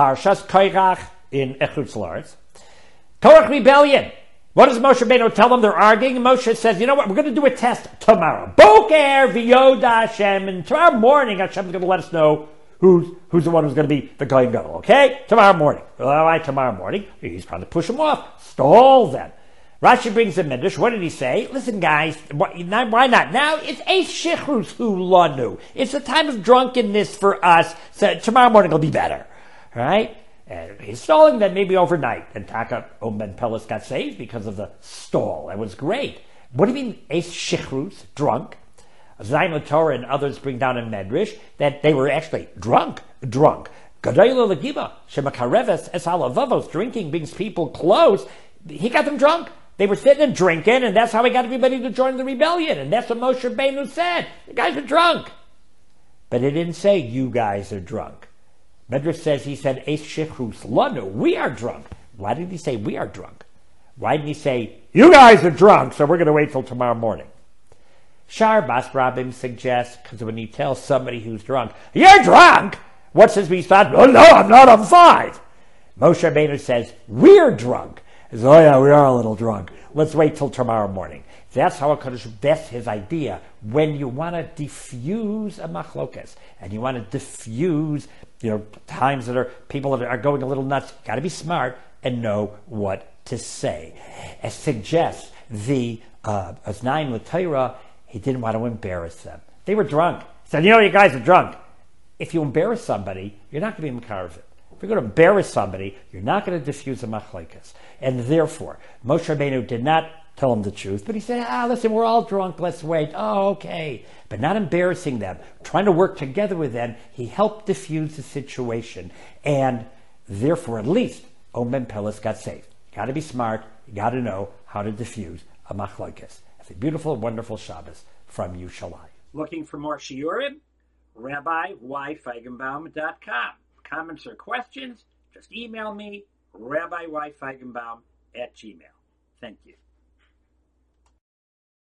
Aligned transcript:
Parshas 0.00 0.40
Korach 0.46 0.98
in 1.30 1.56
Echutz 1.56 1.94
Lars. 1.94 2.34
Korach 3.20 3.50
rebellion. 3.50 4.10
What 4.54 4.66
does 4.70 4.78
Moshe 4.78 5.06
Rabbeinu 5.06 5.34
tell 5.34 5.50
them? 5.50 5.60
They're 5.60 5.76
arguing. 5.76 6.16
Moshe 6.16 6.56
says, 6.56 6.80
you 6.80 6.86
know 6.86 6.94
what? 6.94 7.06
We're 7.06 7.16
going 7.16 7.28
to 7.28 7.34
do 7.38 7.44
a 7.44 7.54
test 7.54 7.86
tomorrow. 8.00 8.50
Boker 8.56 9.28
v'yoda 9.30 10.08
Hashem. 10.08 10.48
And 10.48 10.66
tomorrow 10.66 10.96
morning, 10.96 11.40
Hashem 11.40 11.66
is 11.66 11.72
going 11.72 11.82
to 11.82 11.86
let 11.86 11.98
us 11.98 12.14
know 12.14 12.48
who's, 12.78 13.14
who's 13.28 13.44
the 13.44 13.50
one 13.50 13.64
who's 13.64 13.74
going 13.74 13.90
to 13.90 13.94
be 13.94 14.10
the 14.16 14.24
Kohen 14.24 14.50
Gadol. 14.50 14.76
Okay? 14.76 15.20
Tomorrow 15.28 15.58
morning. 15.58 15.82
All 15.98 16.06
right, 16.06 16.42
tomorrow 16.42 16.72
morning. 16.72 17.04
He's 17.20 17.44
trying 17.44 17.60
to 17.60 17.66
push 17.66 17.90
him 17.90 18.00
off. 18.00 18.42
Stall 18.42 19.08
them. 19.08 19.30
Rashi 19.82 20.12
brings 20.14 20.38
a 20.38 20.44
midrash. 20.44 20.78
What 20.78 20.90
did 20.90 21.02
he 21.02 21.10
say? 21.10 21.46
Listen, 21.52 21.78
guys, 21.78 22.16
why 22.32 23.06
not? 23.06 23.32
Now 23.32 23.56
it's 23.56 23.82
a 23.86 24.04
shichrus 24.04 24.74
lanu. 24.76 25.60
It's 25.74 25.92
a 25.92 26.00
time 26.00 26.28
of 26.28 26.42
drunkenness 26.42 27.16
for 27.16 27.44
us. 27.44 27.74
So 27.92 28.18
tomorrow 28.18 28.48
morning 28.48 28.72
will 28.72 28.78
be 28.78 28.90
better, 28.90 29.26
right? 29.74 30.16
And 30.46 30.80
he's 30.80 31.00
stalling 31.00 31.38
them 31.38 31.54
maybe 31.54 31.76
overnight. 31.76 32.26
And 32.34 32.46
Taka 32.46 32.86
On 33.00 33.16
Ben 33.18 33.34
Pelis 33.34 33.66
got 33.66 33.84
saved 33.84 34.18
because 34.18 34.46
of 34.46 34.56
the 34.56 34.70
stall. 34.80 35.50
It 35.50 35.58
was 35.58 35.74
great. 35.74 36.20
What 36.52 36.66
do 36.66 36.72
you 36.72 36.84
mean, 36.84 36.98
eis 37.08 37.28
shichrus, 37.28 38.04
drunk? 38.14 38.56
Zayin 39.20 39.64
Torah 39.66 39.94
and 39.94 40.04
others 40.06 40.38
bring 40.38 40.58
down 40.58 40.78
in 40.78 40.90
Medrash 40.90 41.38
that 41.58 41.82
they 41.82 41.94
were 41.94 42.10
actually 42.10 42.48
drunk, 42.58 43.02
drunk. 43.28 43.68
Gadayla 44.02 44.56
Lagiba, 44.56 44.92
Shemakareves, 45.10 45.90
Es 45.92 46.68
drinking 46.68 47.10
brings 47.10 47.34
people 47.34 47.68
close. 47.68 48.26
He 48.66 48.88
got 48.88 49.04
them 49.04 49.18
drunk. 49.18 49.50
They 49.76 49.86
were 49.86 49.96
sitting 49.96 50.22
and 50.22 50.34
drinking, 50.34 50.84
and 50.84 50.96
that's 50.96 51.12
how 51.12 51.22
he 51.24 51.30
got 51.30 51.44
everybody 51.44 51.80
to 51.80 51.90
join 51.90 52.16
the 52.16 52.24
rebellion. 52.24 52.78
And 52.78 52.92
that's 52.92 53.08
what 53.08 53.18
Moshe 53.18 53.40
Rabbeinu 53.40 53.88
said. 53.88 54.26
The 54.46 54.54
guys 54.54 54.76
are 54.76 54.82
drunk. 54.82 55.30
But 56.28 56.42
he 56.42 56.50
didn't 56.50 56.74
say, 56.74 56.98
you 56.98 57.30
guys 57.30 57.72
are 57.72 57.80
drunk. 57.80 58.28
Medrash 58.90 59.16
says 59.16 59.44
he 59.44 59.54
said, 59.54 59.84
Eis 59.86 60.02
shichrus 60.02 60.66
lanu, 60.66 61.10
we 61.12 61.36
are 61.36 61.50
drunk. 61.50 61.86
Why 62.16 62.34
did 62.34 62.50
he 62.50 62.56
say 62.56 62.76
we 62.76 62.96
are 62.96 63.06
drunk? 63.06 63.44
Why 63.96 64.16
didn't 64.16 64.28
he 64.28 64.34
say, 64.34 64.78
you 64.92 65.12
guys 65.12 65.44
are 65.44 65.50
drunk, 65.50 65.92
so 65.92 66.06
we're 66.06 66.16
going 66.16 66.26
to 66.26 66.32
wait 66.32 66.50
till 66.50 66.62
tomorrow 66.62 66.94
morning? 66.94 67.26
Shar 68.26 68.62
Bas 68.62 68.88
Rabim 68.88 69.32
suggests, 69.32 69.98
because 70.02 70.24
when 70.24 70.38
you 70.38 70.46
tell 70.46 70.74
somebody 70.74 71.20
who's 71.20 71.42
drunk, 71.42 71.72
you're 71.92 72.22
drunk, 72.22 72.78
what's 73.12 73.34
his 73.34 73.50
response? 73.50 73.90
Oh, 73.92 74.06
no, 74.06 74.20
I'm 74.20 74.48
not, 74.48 74.68
I'm 74.68 74.84
fine. 74.84 75.32
Moshe 75.98 76.28
Rabbeinu 76.28 76.58
says, 76.58 76.92
we're 77.08 77.50
drunk 77.50 78.02
is, 78.32 78.44
oh 78.44 78.58
yeah, 78.60 78.78
we 78.78 78.90
are 78.90 79.06
a 79.06 79.14
little 79.14 79.34
drunk. 79.34 79.70
Let's 79.94 80.14
wait 80.14 80.36
till 80.36 80.50
tomorrow 80.50 80.88
morning. 80.88 81.24
That's 81.52 81.78
how 81.78 81.94
HaKadosh, 81.96 82.30
that's 82.40 82.68
his 82.68 82.86
idea. 82.86 83.40
When 83.62 83.96
you 83.96 84.06
want 84.06 84.36
to 84.36 84.44
diffuse 84.54 85.58
a 85.58 85.66
machlokes, 85.66 86.36
and 86.60 86.72
you 86.72 86.80
want 86.80 86.96
to 86.96 87.18
diffuse, 87.18 88.06
you 88.40 88.50
know, 88.50 88.66
times 88.86 89.26
that 89.26 89.36
are, 89.36 89.46
people 89.68 89.96
that 89.96 90.08
are 90.08 90.18
going 90.18 90.42
a 90.42 90.46
little 90.46 90.64
nuts, 90.64 90.92
got 91.04 91.16
to 91.16 91.20
be 91.20 91.28
smart 91.28 91.76
and 92.02 92.22
know 92.22 92.56
what 92.66 93.12
to 93.26 93.36
say. 93.36 93.94
It 94.42 94.52
suggests 94.52 95.32
the, 95.50 96.00
uh, 96.24 96.54
Oznaim 96.66 97.18
LaTorah, 97.18 97.74
he 98.06 98.18
didn't 98.18 98.40
want 98.42 98.56
to 98.56 98.64
embarrass 98.64 99.16
them. 99.16 99.40
They 99.64 99.74
were 99.74 99.84
drunk. 99.84 100.22
He 100.44 100.50
said, 100.50 100.64
you 100.64 100.70
know, 100.70 100.78
you 100.78 100.90
guys 100.90 101.14
are 101.14 101.20
drunk. 101.20 101.56
If 102.18 102.34
you 102.34 102.42
embarrass 102.42 102.84
somebody, 102.84 103.38
you're 103.50 103.60
not 103.60 103.76
going 103.76 103.94
to 103.94 104.00
be 104.00 104.06
Makarvit. 104.06 104.42
If 104.80 104.84
you're 104.84 104.96
going 104.96 105.04
to 105.04 105.10
embarrass 105.10 105.52
somebody, 105.52 105.98
you're 106.10 106.22
not 106.22 106.46
going 106.46 106.58
to 106.58 106.64
diffuse 106.64 107.02
a 107.02 107.06
machlokes. 107.06 107.74
And 108.00 108.20
therefore, 108.20 108.78
Moshe 109.04 109.26
Rabbeinu 109.26 109.66
did 109.66 109.84
not 109.84 110.10
tell 110.36 110.54
them 110.54 110.62
the 110.62 110.70
truth, 110.70 111.04
but 111.04 111.14
he 111.14 111.20
said, 111.20 111.44
ah, 111.46 111.66
listen, 111.68 111.92
we're 111.92 112.06
all 112.06 112.22
drunk, 112.22 112.58
let's 112.60 112.82
wait. 112.82 113.10
Oh, 113.14 113.50
okay. 113.50 114.06
But 114.30 114.40
not 114.40 114.56
embarrassing 114.56 115.18
them, 115.18 115.36
trying 115.62 115.84
to 115.84 115.92
work 115.92 116.16
together 116.16 116.56
with 116.56 116.72
them, 116.72 116.96
he 117.12 117.26
helped 117.26 117.66
diffuse 117.66 118.16
the 118.16 118.22
situation. 118.22 119.12
And 119.44 119.84
therefore, 120.26 120.78
at 120.78 120.86
least, 120.86 121.24
Omen 121.54 121.84
Pelis 121.84 122.18
got 122.18 122.38
saved. 122.38 122.68
Got 122.94 123.04
to 123.04 123.12
be 123.12 123.20
smart. 123.20 123.66
Got 123.94 124.10
to 124.10 124.22
know 124.22 124.48
how 124.64 124.82
to 124.82 124.90
diffuse 124.90 125.42
a 125.68 125.74
machlokes. 125.74 126.38
It's 126.58 126.70
a 126.70 126.74
beautiful, 126.74 127.16
wonderful 127.16 127.58
Shabbos 127.58 128.04
from 128.26 128.56
Yerushalayim. 128.56 129.10
Looking 129.34 129.66
for 129.66 129.76
more 129.76 129.98
shiurim? 129.98 130.60
RabbiYFeigenbaum.com 131.18 133.59
comments 133.90 134.26
or 134.26 134.34
questions, 134.34 135.04
just 135.34 135.52
email 135.52 135.94
me, 135.94 136.24
Rabbi 136.52 137.06
Y. 137.06 137.32
Feigenbaum 137.40 138.00
at 138.34 138.54
gmail. 138.56 138.96
Thank 139.40 139.58
you. 139.64 139.74